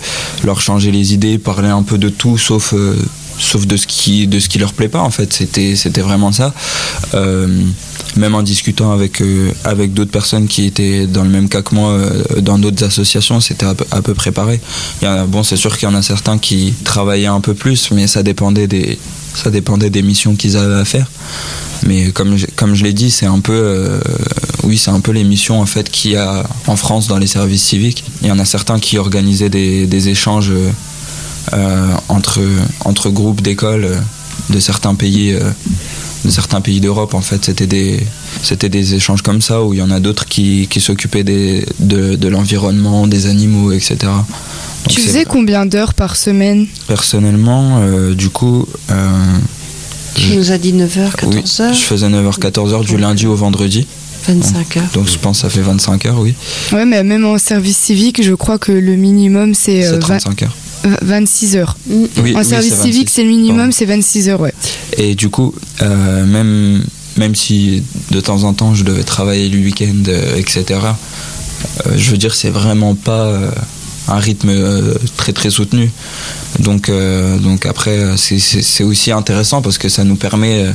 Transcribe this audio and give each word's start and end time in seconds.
leur 0.44 0.62
changer 0.62 0.92
les 0.92 1.14
idées, 1.14 1.38
parler 1.38 1.70
un 1.70 1.84
peu 1.84 1.98
de 1.98 2.10
tout 2.10 2.38
sauf 2.38 2.74
euh, 2.74 2.96
sauf 3.40 3.66
de 3.66 3.78
ce 3.78 3.88
qui 3.88 4.28
de 4.28 4.40
ce 4.40 4.50
qui 4.50 4.60
leur 4.60 4.74
plaît 4.74 4.90
pas 4.90 5.02
en 5.02 5.12
fait. 5.12 5.34
C'était 5.34 5.76
c'était 5.76 6.02
vraiment 6.02 6.32
ça. 6.32 6.54
Euh, 7.14 7.48
même 8.16 8.34
en 8.34 8.42
discutant 8.42 8.94
avec, 8.94 9.22
euh, 9.22 9.52
avec 9.64 9.94
d'autres 9.94 10.12
personnes 10.12 10.48
qui 10.48 10.66
étaient 10.66 11.06
dans 11.06 11.24
le 11.24 11.30
même 11.30 11.50
cas 11.50 11.62
que 11.62 11.76
moi, 11.76 11.92
euh, 11.92 12.42
dans 12.42 12.58
d'autres 12.58 12.84
associations, 12.84 13.40
c'était 13.42 13.66
à, 13.66 14.02
peu 14.02 14.14
près 14.16 14.32
pareil. 14.32 14.60
Bon, 15.28 15.44
c'est 15.44 15.58
sûr 15.58 15.78
qu'il 15.78 15.88
y 15.88 15.92
en 15.92 15.96
a 15.96 16.02
certains 16.02 16.40
qui 16.40 16.74
travaillaient 16.84 17.28
un 17.28 17.42
peu 17.42 17.54
plus, 17.54 17.92
mais 17.92 18.08
ça 18.08 18.24
dépendait 18.24 18.66
des, 18.66 18.98
ça 19.36 19.52
dépendait 19.52 19.92
des 19.92 20.02
missions 20.02 20.36
qu'ils 20.36 20.58
avaient 20.58 20.80
à 20.80 20.86
faire. 20.86 21.08
Mais 21.86 22.12
comme 22.12 22.38
je, 22.38 22.48
comme 22.56 22.74
je 22.74 22.84
l'ai 22.84 22.94
dit, 22.94 23.12
c'est 23.12 23.28
un 23.28 23.40
peu, 23.40 24.00
oui, 24.64 24.80
c'est 24.80 24.92
un 24.92 25.00
peu 25.00 25.12
les 25.12 25.24
missions 25.24 25.62
en 25.62 25.68
fait 25.68 25.92
qu'il 25.92 26.12
y 26.12 26.16
a 26.16 26.44
en 26.66 26.76
France 26.76 27.08
dans 27.08 27.20
les 27.20 27.28
services 27.28 27.64
civiques. 27.64 28.04
Il 28.22 28.30
y 28.30 28.32
en 28.32 28.40
a 28.40 28.46
certains 28.46 28.80
qui 28.80 28.98
organisaient 28.98 29.50
des, 29.50 29.86
des 29.86 30.10
échanges 30.10 30.52
entre, 32.10 32.42
entre 32.86 33.10
groupes 33.10 33.42
d'écoles 33.42 33.98
de 34.50 34.60
certains 34.60 34.96
pays 34.96 35.36
de 36.26 36.30
certains 36.32 36.62
pays 36.62 36.82
d'Europe. 36.82 37.14
En 37.14 37.22
fait, 37.22 37.46
c'était 37.46 37.68
des, 37.68 38.00
c'était 38.44 38.70
des 38.70 38.96
échanges 38.96 39.22
comme 39.22 39.42
ça 39.42 39.64
où 39.64 39.74
il 39.74 39.80
y 39.80 39.82
en 39.82 39.92
a 39.92 40.00
d'autres 40.00 40.26
qui, 40.26 40.68
qui 40.70 40.82
s'occupaient 40.82 41.24
des, 41.24 41.66
de, 41.80 42.16
de 42.16 42.28
l'environnement, 42.28 43.08
des 43.08 43.28
animaux, 43.28 43.72
etc. 43.72 43.98
Donc 44.04 44.90
tu 44.90 45.02
faisais 45.02 45.26
combien 45.26 45.66
d'heures 45.66 45.94
par 45.94 46.16
semaine? 46.16 46.68
Personnellement, 46.88 47.80
euh, 47.82 48.14
du 48.14 48.30
coup. 48.30 48.68
Euh, 48.92 49.38
tu 50.16 50.36
nous 50.36 50.52
as 50.52 50.58
dit 50.58 50.74
9h, 50.74 51.12
14h 51.16 51.70
oui, 51.70 51.76
Je 51.76 51.84
faisais 51.84 52.10
9h, 52.10 52.40
14h 52.40 52.86
du 52.86 52.98
lundi 52.98 53.28
au 53.28 53.36
vendredi. 53.36 53.86
25 54.28 54.78
heures. 54.78 54.84
Donc 54.94 55.08
je 55.08 55.18
pense 55.18 55.38
que 55.38 55.42
ça 55.44 55.50
fait 55.50 55.62
25 55.62 56.06
heures, 56.08 56.20
oui. 56.20 56.34
Ouais, 56.74 56.86
mais 56.86 57.04
même 57.04 57.24
en 57.26 57.38
service 57.38 57.78
civique, 57.78 58.22
je 58.24 58.34
crois 58.34 58.58
que 58.58 58.72
le 58.72 58.96
minimum 58.96 59.54
c'est. 59.54 59.86
Euh, 59.86 60.00
35 60.00 60.44
heures. 60.44 60.56
26 61.02 61.56
heures. 61.56 61.78
Oui, 61.90 62.10
en 62.36 62.40
oui, 62.40 62.46
service 62.46 62.74
civique, 62.76 63.08
26. 63.08 63.14
c'est 63.14 63.24
le 63.24 63.30
minimum, 63.30 63.72
c'est 63.72 63.86
26 63.86 64.30
heures, 64.30 64.42
ouais. 64.42 64.54
Et 64.98 65.16
du 65.16 65.30
coup, 65.30 65.54
euh, 65.82 66.26
même, 66.26 66.84
même 67.18 67.36
si 67.36 67.84
de 68.12 68.20
temps 68.22 68.44
en 68.44 68.54
temps 68.54 68.74
je 68.76 68.84
devais 68.84 69.04
travailler 69.04 69.50
le 69.50 69.58
week-end, 69.60 70.04
euh, 70.08 70.36
etc., 70.38 70.64
euh, 71.86 71.92
je 71.96 72.12
veux 72.12 72.18
dire, 72.18 72.34
c'est 72.36 72.50
vraiment 72.50 72.96
pas 72.96 73.26
euh, 73.26 73.52
un 74.08 74.20
rythme 74.20 74.50
euh, 74.50 74.94
très 75.18 75.34
très 75.34 75.50
soutenu. 75.50 75.92
Donc, 76.60 76.90
euh, 76.90 77.38
donc 77.38 77.66
après, 77.66 78.16
c'est- 78.18 78.84
aussi 78.84 79.12
intéressant 79.12 79.62
parce 79.62 79.78
que 79.78 79.90
ça 79.90 80.04
nous 80.04 80.16
permet, 80.16 80.64
euh, 80.66 80.72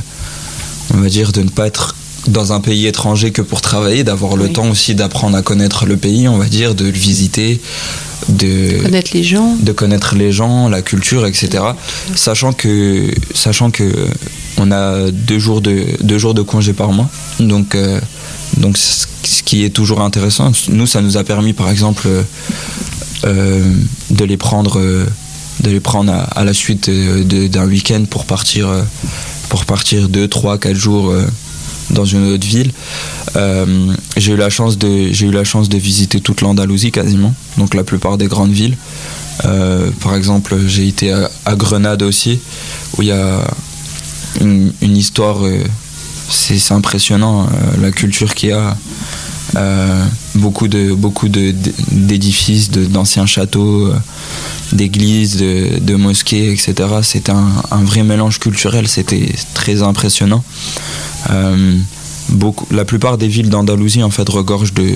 on 0.93 0.97
va 0.97 1.09
dire, 1.09 1.31
de 1.31 1.41
ne 1.41 1.49
pas 1.49 1.67
être 1.67 1.95
dans 2.27 2.53
un 2.53 2.59
pays 2.61 2.87
étranger 2.87 3.31
que 3.31 3.41
pour 3.41 3.61
travailler, 3.61 4.03
d'avoir 4.03 4.35
le 4.37 4.45
Oui. 4.45 4.53
temps 4.53 4.69
aussi 4.69 4.95
d'apprendre 4.95 5.35
à 5.37 5.41
connaître 5.41 5.85
le 5.85 5.97
pays, 5.97 6.27
on 6.27 6.37
va 6.37 6.45
dire, 6.45 6.73
de 6.75 6.85
le 6.85 6.91
visiter, 6.91 7.59
de 8.29 8.81
Connaître 8.81 9.11
les 9.13 9.23
gens. 9.23 9.57
de 9.59 9.71
connaître 9.73 10.15
les 10.15 10.31
gens, 10.31 10.69
la 10.69 10.81
culture, 10.81 11.25
etc. 11.25 11.63
Sachant 12.15 12.53
que, 12.53 13.11
sachant 13.33 13.71
que 13.71 14.07
on 14.57 14.71
a 14.71 15.11
deux 15.11 15.39
jours 15.39 15.59
de, 15.61 15.83
deux 16.01 16.17
jours 16.17 16.33
de 16.33 16.41
congé 16.41 16.71
par 16.73 16.91
mois. 16.93 17.09
Donc, 17.39 17.75
euh, 17.75 17.99
donc 18.57 18.77
ce 18.77 19.05
qui 19.43 19.65
est 19.65 19.71
toujours 19.71 19.99
intéressant. 20.01 20.51
Nous, 20.69 20.87
ça 20.87 21.01
nous 21.01 21.17
a 21.17 21.23
permis, 21.25 21.51
par 21.53 21.69
exemple, 21.69 22.03
euh, 22.07 22.21
euh, 23.25 23.61
de 24.11 24.23
les 24.25 24.37
prendre, 24.37 24.79
de 24.79 25.69
les 25.69 25.79
prendre 25.81 26.13
à, 26.13 26.21
à 26.21 26.43
la 26.45 26.53
suite 26.53 26.89
d'un 26.89 27.65
week-end 27.65 28.05
pour 28.09 28.25
partir, 28.25 28.69
pour 29.49 29.65
partir 29.65 30.07
deux, 30.07 30.27
trois, 30.29 30.57
quatre 30.57 30.75
jours 30.77 31.09
euh, 31.09 31.25
dans 31.89 32.05
une 32.05 32.33
autre 32.33 32.45
ville. 32.45 32.71
Euh, 33.35 33.93
j'ai 34.17 34.33
eu 34.33 34.37
la 34.37 34.49
chance 34.49 34.77
de, 34.77 35.11
j'ai 35.11 35.27
eu 35.27 35.31
la 35.31 35.43
chance 35.43 35.69
de 35.69 35.77
visiter 35.77 36.21
toute 36.21 36.41
l'Andalousie 36.41 36.91
quasiment, 36.91 37.33
donc 37.57 37.73
la 37.73 37.83
plupart 37.83 38.17
des 38.17 38.27
grandes 38.27 38.51
villes. 38.51 38.77
Euh, 39.45 39.89
par 40.01 40.15
exemple, 40.15 40.55
j'ai 40.67 40.87
été 40.87 41.11
à, 41.11 41.55
Grenade 41.55 42.03
aussi, 42.03 42.39
où 42.97 43.01
il 43.01 43.07
y 43.07 43.11
a 43.11 43.39
une, 44.41 44.71
histoire. 44.81 45.43
euh, 45.45 45.63
c'est 46.29 46.71
impressionnant 46.71 47.43
euh, 47.43 47.81
la 47.81 47.91
culture 47.91 48.33
qu'il 48.33 48.49
y 48.49 48.53
a. 48.53 48.75
Beaucoup 50.33 50.67
de 50.67 50.93
beaucoup 50.93 51.29
de- 51.29 51.53
d'édifices, 51.91 52.71
d'anciens 52.71 53.27
châteaux, 53.27 53.93
d'églises, 54.71 55.37
de, 55.37 55.95
mosquées, 55.95 56.51
etc. 56.51 56.73
C'était 57.03 57.31
un 57.31 57.83
vrai 57.83 58.01
mélange 58.01 58.39
culturel. 58.39 58.87
C'était 58.87 59.29
très 59.53 59.83
impressionnant. 59.83 60.43
Euh, 61.31 61.77
beaucoup, 62.29 62.67
la 62.71 62.85
plupart 62.85 63.17
des 63.17 63.27
villes 63.27 63.49
d'Andalousie 63.49 64.03
en 64.03 64.09
fait 64.09 64.27
regorgent 64.27 64.73
de 64.73 64.93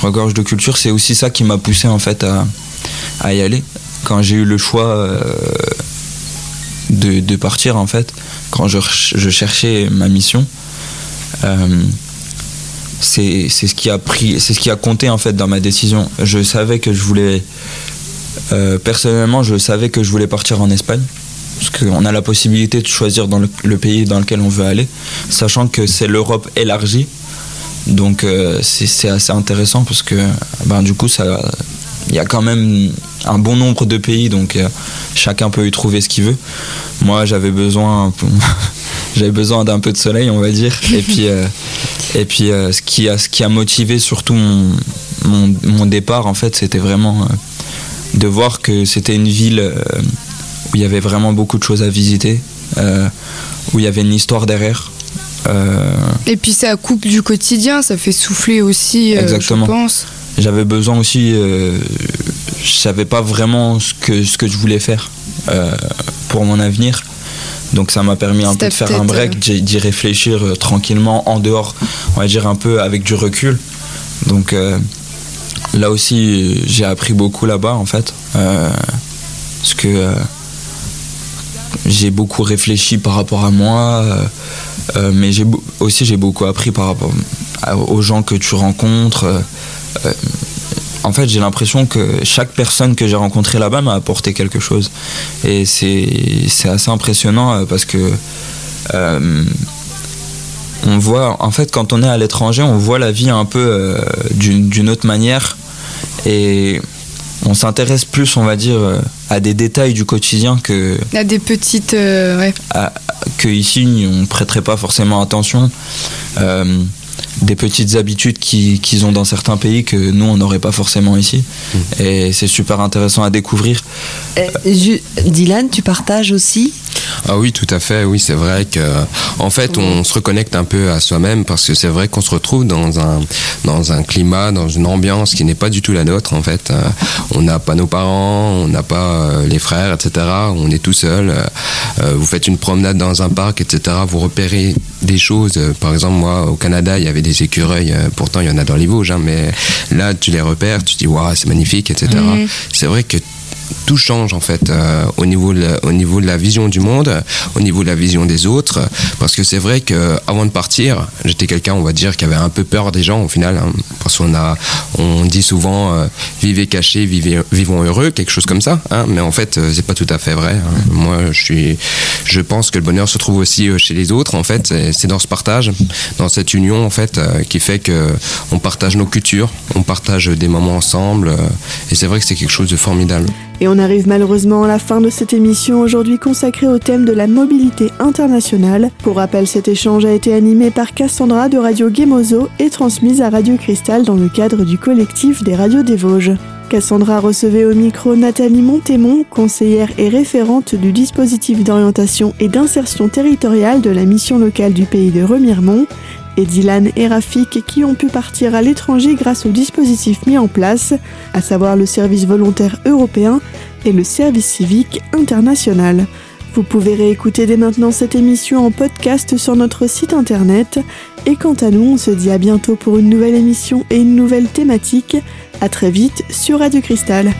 regorgent 0.00 0.34
de 0.34 0.42
culture. 0.42 0.76
C'est 0.76 0.90
aussi 0.90 1.14
ça 1.14 1.30
qui 1.30 1.44
m'a 1.44 1.58
poussé 1.58 1.88
en 1.88 1.98
fait 1.98 2.24
à, 3.20 3.34
y 3.34 3.40
aller. 3.40 3.62
Quand 4.04 4.22
j'ai 4.22 4.36
eu 4.36 4.44
le 4.44 4.58
choix 4.58 4.86
euh, 4.86 5.20
de, 6.90 7.20
de 7.20 7.36
partir 7.36 7.76
en 7.76 7.86
fait, 7.86 8.12
quand 8.50 8.68
je, 8.68 8.78
je 9.14 9.30
cherchais 9.30 9.88
ma 9.90 10.08
mission, 10.08 10.46
euh, 11.44 11.82
c'est 13.00 13.48
ce 13.48 13.74
qui 13.74 13.90
a 13.90 13.98
pris, 13.98 14.40
c'est 14.40 14.54
ce 14.54 14.60
qui 14.60 14.70
a 14.70 14.76
compté 14.76 15.10
en 15.10 15.18
fait 15.18 15.34
dans 15.34 15.48
ma 15.48 15.60
décision. 15.60 16.08
Je 16.22 16.42
savais 16.42 16.78
que 16.78 16.92
je 16.92 17.02
voulais, 17.02 17.42
personnellement, 18.84 19.42
je 19.42 19.58
savais 19.58 19.90
que 19.90 20.02
je 20.02 20.10
voulais 20.10 20.26
partir 20.26 20.60
en 20.60 20.70
Espagne. 20.70 21.02
Parce 21.58 21.70
qu'on 21.70 22.04
a 22.04 22.12
la 22.12 22.22
possibilité 22.22 22.82
de 22.82 22.86
choisir 22.86 23.28
dans 23.28 23.38
le, 23.38 23.78
pays 23.78 24.04
dans 24.04 24.20
lequel 24.20 24.40
on 24.40 24.48
veut 24.48 24.64
aller, 24.64 24.86
sachant 25.30 25.68
que 25.68 25.86
c'est 25.86 26.06
l'Europe 26.06 26.48
élargie. 26.56 27.06
Donc 27.86 28.24
euh, 28.24 28.60
c'est 28.62 29.08
assez 29.08 29.32
intéressant 29.32 29.84
parce 29.84 30.02
que 30.02 30.16
ben, 30.66 30.82
du 30.82 30.92
coup, 30.92 31.06
il 32.08 32.14
y 32.14 32.18
a 32.18 32.24
quand 32.24 32.42
même 32.42 32.92
un 33.24 33.38
bon 33.38 33.56
nombre 33.56 33.86
de 33.86 33.96
pays, 33.96 34.28
donc 34.28 34.58
chacun 35.14 35.50
peut 35.50 35.66
y 35.66 35.70
trouver 35.70 36.00
ce 36.00 36.08
qu'il 36.08 36.24
veut. 36.24 36.36
Moi, 37.02 37.24
j'avais 37.24 37.50
besoin, 37.50 38.12
besoin 39.30 39.64
d'un 39.64 39.80
peu 39.80 39.92
de 39.92 39.96
soleil, 39.96 40.30
on 40.30 40.40
va 40.40 40.50
dire. 40.50 40.74
Et 40.92 41.02
puis, 41.02 41.26
et 42.14 42.24
puis 42.24 42.48
ce, 42.48 42.82
qui 42.82 43.08
a, 43.08 43.18
ce 43.18 43.28
qui 43.28 43.44
a 43.44 43.48
motivé 43.48 43.98
surtout 43.98 44.34
mon, 44.34 44.72
mon 45.64 45.86
départ, 45.86 46.26
en 46.26 46.34
fait, 46.34 46.56
c'était 46.56 46.78
vraiment 46.78 47.28
de 48.14 48.26
voir 48.26 48.60
que 48.60 48.84
c'était 48.84 49.14
une 49.14 49.28
ville 49.28 49.72
où 50.66 50.76
il 50.76 50.82
y 50.82 50.84
avait 50.84 51.00
vraiment 51.00 51.32
beaucoup 51.32 51.58
de 51.58 51.64
choses 51.64 51.82
à 51.82 51.88
visiter, 51.88 52.40
où 52.76 53.78
il 53.78 53.84
y 53.84 53.86
avait 53.86 54.02
une 54.02 54.14
histoire 54.14 54.46
derrière. 54.46 54.90
Euh, 55.48 55.92
Et 56.26 56.36
puis 56.36 56.52
ça 56.52 56.74
coupe 56.76 57.06
du 57.06 57.22
quotidien, 57.22 57.82
ça 57.82 57.96
fait 57.96 58.12
souffler 58.12 58.62
aussi, 58.62 59.16
euh, 59.16 59.20
Exactement. 59.20 59.66
je 59.66 59.70
pense. 59.70 60.06
J'avais 60.38 60.64
besoin 60.64 60.98
aussi, 60.98 61.32
euh, 61.34 61.78
je 62.62 62.72
savais 62.72 63.04
pas 63.04 63.22
vraiment 63.22 63.80
ce 63.80 63.94
que, 63.94 64.22
ce 64.24 64.36
que 64.36 64.46
je 64.46 64.56
voulais 64.56 64.78
faire 64.80 65.10
pour 66.28 66.44
mon 66.44 66.58
avenir. 66.60 67.02
Donc 67.72 67.90
ça 67.90 68.02
m'a 68.02 68.16
permis 68.16 68.44
un 68.44 68.54
peu 68.54 68.68
de 68.68 68.72
faire 68.72 69.00
un 69.00 69.04
break, 69.04 69.38
d'y 69.38 69.78
réfléchir 69.78 70.40
tranquillement, 70.58 71.28
en 71.28 71.38
dehors, 71.40 71.74
on 72.16 72.20
va 72.20 72.26
dire 72.26 72.46
un 72.46 72.54
peu 72.54 72.82
avec 72.82 73.02
du 73.02 73.14
recul. 73.14 73.58
Donc 74.26 74.54
là 75.74 75.90
aussi, 75.90 76.60
j'ai 76.66 76.84
appris 76.84 77.12
beaucoup 77.12 77.46
là-bas 77.46 77.74
en 77.74 77.86
fait. 77.86 78.12
parce 78.32 79.74
que 79.76 80.10
j'ai 81.84 82.10
beaucoup 82.10 82.42
réfléchi 82.42 82.98
par 82.98 83.14
rapport 83.14 83.44
à 83.44 83.50
moi, 83.50 83.80
euh, 83.80 84.24
euh, 84.96 85.10
mais 85.14 85.32
j'ai 85.32 85.46
aussi 85.80 86.04
j'ai 86.04 86.16
beaucoup 86.16 86.44
appris 86.44 86.70
par 86.70 86.86
rapport 86.86 87.10
aux 87.88 88.02
gens 88.02 88.22
que 88.22 88.34
tu 88.34 88.54
rencontres. 88.54 89.24
Euh, 89.24 90.12
en 91.02 91.12
fait, 91.12 91.28
j'ai 91.28 91.40
l'impression 91.40 91.86
que 91.86 92.24
chaque 92.24 92.50
personne 92.50 92.96
que 92.96 93.06
j'ai 93.06 93.16
rencontrée 93.16 93.58
là-bas 93.58 93.80
m'a 93.80 93.94
apporté 93.94 94.32
quelque 94.32 94.58
chose. 94.58 94.90
Et 95.44 95.64
c'est 95.64 96.68
assez 96.68 96.90
impressionnant 96.90 97.64
parce 97.66 97.84
que 97.84 98.12
on 98.92 99.44
voit, 100.98 101.42
en 101.42 101.50
fait, 101.50 101.70
quand 101.70 101.92
on 101.92 102.02
est 102.02 102.08
à 102.08 102.18
l'étranger, 102.18 102.62
on 102.62 102.76
voit 102.76 102.98
la 102.98 103.12
vie 103.12 103.30
un 103.30 103.44
peu 103.44 103.96
d'une 104.32 104.90
autre 104.90 105.06
manière. 105.06 105.56
Et 106.26 106.80
on 107.44 107.54
s'intéresse 107.54 108.04
plus, 108.04 108.36
on 108.36 108.44
va 108.44 108.56
dire, 108.56 108.76
euh, 108.76 109.00
à 109.30 109.40
des 109.40 109.54
détails 109.54 109.94
du 109.94 110.04
quotidien 110.04 110.58
que. 110.62 110.98
À 111.14 111.24
des 111.24 111.38
petites. 111.38 111.94
Euh, 111.94 112.38
ouais. 112.38 112.54
que 113.38 113.48
ici, 113.48 114.06
on 114.10 114.20
ne 114.22 114.26
prêterait 114.26 114.62
pas 114.62 114.76
forcément 114.76 115.20
attention. 115.20 115.70
Euh, 116.38 116.82
des 117.42 117.56
petites 117.56 117.96
habitudes 117.96 118.38
qu'ils 118.38 119.06
ont 119.06 119.12
dans 119.12 119.24
certains 119.24 119.56
pays 119.56 119.84
que 119.84 119.96
nous, 119.96 120.24
on 120.24 120.36
n'aurait 120.36 120.58
pas 120.58 120.72
forcément 120.72 121.16
ici. 121.16 121.44
Mmh. 121.74 121.78
Et 122.02 122.32
c'est 122.32 122.46
super 122.46 122.80
intéressant 122.80 123.22
à 123.22 123.30
découvrir. 123.30 123.82
Dylan, 125.24 125.68
tu 125.70 125.82
partages 125.82 126.32
aussi? 126.32 126.72
Ah 127.28 127.36
oui, 127.36 127.52
tout 127.52 127.66
à 127.70 127.80
fait. 127.80 128.04
Oui, 128.04 128.18
c'est 128.18 128.34
vrai 128.34 128.64
que, 128.64 128.80
en 129.38 129.50
fait, 129.50 129.78
on 129.78 130.04
se 130.04 130.14
reconnecte 130.14 130.56
un 130.56 130.64
peu 130.64 130.90
à 130.90 131.00
soi-même 131.00 131.44
parce 131.44 131.66
que 131.66 131.74
c'est 131.74 131.88
vrai 131.88 132.08
qu'on 132.08 132.20
se 132.20 132.30
retrouve 132.30 132.66
dans 132.66 132.98
un 133.00 133.20
dans 133.64 133.92
un 133.92 134.02
climat, 134.02 134.52
dans 134.52 134.68
une 134.68 134.86
ambiance 134.86 135.34
qui 135.34 135.44
n'est 135.44 135.54
pas 135.54 135.70
du 135.70 135.82
tout 135.82 135.92
la 135.92 136.04
nôtre. 136.04 136.34
En 136.34 136.42
fait, 136.42 136.70
euh, 136.70 136.82
on 137.34 137.42
n'a 137.42 137.58
pas 137.58 137.74
nos 137.74 137.86
parents, 137.86 138.52
on 138.64 138.68
n'a 138.68 138.82
pas 138.82 138.96
euh, 138.96 139.46
les 139.46 139.58
frères, 139.58 139.92
etc. 139.92 140.26
On 140.56 140.70
est 140.70 140.82
tout 140.82 140.92
seul. 140.92 141.30
Euh, 141.30 142.14
vous 142.14 142.26
faites 142.26 142.46
une 142.46 142.58
promenade 142.58 142.96
dans 142.96 143.22
un 143.22 143.28
parc, 143.28 143.60
etc. 143.60 143.96
Vous 144.08 144.18
repérez 144.18 144.74
des 145.02 145.18
choses. 145.18 145.58
Par 145.80 145.92
exemple, 145.92 146.14
moi, 146.14 146.46
au 146.46 146.54
Canada, 146.54 146.98
il 146.98 147.04
y 147.04 147.08
avait 147.08 147.22
des 147.26 147.42
écureuils. 147.42 147.94
Pourtant, 148.14 148.40
il 148.40 148.46
y 148.46 148.50
en 148.50 148.58
a 148.58 148.64
dans 148.64 148.76
les 148.76 148.86
Vosges, 148.86 149.10
hein, 149.10 149.20
mais 149.22 149.50
là, 149.90 150.14
tu 150.14 150.30
les 150.30 150.40
repères, 150.40 150.84
tu 150.84 150.96
dis 150.96 151.06
waouh, 151.06 151.34
c'est 151.34 151.48
magnifique, 151.48 151.90
etc. 151.90 152.08
Mm. 152.16 152.46
C'est 152.72 152.86
vrai 152.86 153.02
que 153.02 153.16
tout 153.86 153.96
change 153.96 154.32
en 154.32 154.40
fait 154.40 154.70
euh, 154.70 155.04
au 155.16 155.26
niveau 155.26 155.52
de 155.52 155.66
au 155.82 155.92
niveau 155.92 156.20
de 156.20 156.26
la 156.26 156.36
vision 156.36 156.68
du 156.68 156.80
monde, 156.80 157.22
au 157.54 157.60
niveau 157.60 157.82
de 157.82 157.88
la 157.88 157.94
vision 157.94 158.26
des 158.26 158.46
autres, 158.46 158.80
parce 159.18 159.34
que 159.34 159.44
c'est 159.44 159.58
vrai 159.58 159.80
que 159.80 160.18
avant 160.26 160.44
de 160.44 160.50
partir, 160.50 161.06
j'étais 161.24 161.46
quelqu'un, 161.46 161.74
on 161.74 161.82
va 161.82 161.92
dire, 161.92 162.16
qui 162.16 162.24
avait 162.24 162.34
un 162.34 162.48
peu 162.48 162.64
peur 162.64 162.92
des 162.92 163.02
gens 163.02 163.22
au 163.22 163.28
final, 163.28 163.56
hein, 163.56 163.72
parce 164.00 164.18
qu'on 164.18 164.34
a, 164.34 164.56
on 164.98 165.24
dit 165.24 165.42
souvent 165.42 165.94
euh, 165.94 166.06
vivez 166.42 166.66
cachés, 166.66 167.06
vivez, 167.06 167.40
vivons 167.52 167.82
heureux, 167.82 168.10
quelque 168.10 168.30
chose 168.30 168.46
comme 168.46 168.60
ça, 168.60 168.80
hein, 168.90 169.06
mais 169.08 169.20
en 169.20 169.32
fait 169.32 169.58
euh, 169.58 169.70
c'est 169.72 169.86
pas 169.86 169.94
tout 169.94 170.06
à 170.10 170.18
fait 170.18 170.34
vrai. 170.34 170.54
Hein. 170.54 170.80
Moi, 170.90 171.18
je 171.32 171.44
suis, 171.44 171.78
je 172.24 172.40
pense 172.40 172.70
que 172.70 172.78
le 172.78 172.84
bonheur 172.84 173.08
se 173.08 173.18
trouve 173.18 173.38
aussi 173.38 173.68
chez 173.78 173.94
les 173.94 174.12
autres. 174.12 174.34
En 174.34 174.42
fait, 174.42 174.74
c'est 174.92 175.06
dans 175.06 175.18
ce 175.18 175.28
partage, 175.28 175.70
dans 176.18 176.28
cette 176.28 176.54
union 176.54 176.84
en 176.84 176.90
fait, 176.90 177.20
qui 177.48 177.60
fait 177.60 177.78
que 177.78 178.08
on 178.50 178.58
partage 178.58 178.96
nos 178.96 179.06
cultures, 179.06 179.50
on 179.74 179.82
partage 179.82 180.26
des 180.26 180.48
moments 180.48 180.76
ensemble, 180.76 181.32
et 181.90 181.94
c'est 181.94 182.06
vrai 182.06 182.20
que 182.20 182.26
c'est 182.26 182.34
quelque 182.34 182.50
chose 182.50 182.70
de 182.70 182.76
formidable. 182.76 183.26
Et 183.60 183.68
on 183.68 183.78
arrive 183.78 184.06
malheureusement 184.06 184.64
à 184.64 184.68
la 184.68 184.78
fin 184.78 185.00
de 185.00 185.08
cette 185.08 185.32
émission 185.32 185.80
aujourd'hui 185.80 186.18
consacrée 186.18 186.68
au 186.68 186.78
thème 186.78 187.04
de 187.04 187.12
la 187.12 187.26
mobilité 187.26 187.90
internationale. 187.98 188.90
Pour 189.02 189.16
rappel, 189.16 189.46
cet 189.46 189.68
échange 189.68 190.04
a 190.04 190.12
été 190.12 190.34
animé 190.34 190.70
par 190.70 190.92
Cassandra 190.92 191.48
de 191.48 191.58
Radio 191.58 191.88
Gemozo 191.92 192.48
et 192.58 192.70
transmise 192.70 193.22
à 193.22 193.30
Radio 193.30 193.56
Cristal 193.56 194.04
dans 194.04 194.16
le 194.16 194.28
cadre 194.28 194.64
du 194.64 194.76
collectif 194.76 195.42
des 195.42 195.54
radios 195.54 195.82
des 195.82 195.96
Vosges. 195.96 196.32
Cassandra 196.68 197.20
recevait 197.20 197.64
au 197.64 197.74
micro 197.74 198.16
Nathalie 198.16 198.60
Montémont, 198.60 199.24
conseillère 199.30 199.88
et 199.98 200.08
référente 200.08 200.74
du 200.74 200.90
dispositif 200.90 201.62
d'orientation 201.62 202.34
et 202.40 202.48
d'insertion 202.48 203.08
territoriale 203.08 203.80
de 203.80 203.90
la 203.90 204.04
mission 204.04 204.38
locale 204.38 204.72
du 204.72 204.84
pays 204.84 205.12
de 205.12 205.22
Remiremont, 205.22 205.86
et 206.36 206.44
Dylan 206.44 206.90
et 206.96 207.08
Rafik 207.08 207.64
qui 207.66 207.84
ont 207.84 207.94
pu 207.94 208.06
partir 208.06 208.54
à 208.54 208.62
l'étranger 208.62 209.14
grâce 209.14 209.46
au 209.46 209.50
dispositif 209.50 210.26
mis 210.26 210.38
en 210.38 210.48
place, 210.48 210.94
à 211.34 211.40
savoir 211.40 211.76
le 211.76 211.86
service 211.86 212.26
volontaire 212.26 212.80
européen 212.86 213.40
et 213.84 213.92
le 213.92 214.04
service 214.04 214.46
civique 214.46 215.00
international. 215.12 216.06
Vous 216.54 216.62
pouvez 216.62 216.94
réécouter 216.94 217.44
dès 217.44 217.58
maintenant 217.58 217.90
cette 217.90 218.14
émission 218.14 218.64
en 218.64 218.70
podcast 218.70 219.36
sur 219.36 219.56
notre 219.56 219.86
site 219.88 220.14
internet. 220.14 220.78
Et 221.26 221.36
quant 221.36 221.52
à 221.52 221.70
nous, 221.70 221.82
on 221.82 221.96
se 221.98 222.10
dit 222.10 222.30
à 222.30 222.38
bientôt 222.38 222.76
pour 222.76 222.96
une 222.96 223.10
nouvelle 223.10 223.34
émission 223.34 223.84
et 223.90 223.96
une 223.96 224.16
nouvelle 224.16 224.46
thématique. 224.46 225.18
À 225.60 225.68
très 225.68 225.90
vite 225.90 226.22
sur 226.30 226.60
Radio 226.60 226.80
Cristal. 226.80 227.30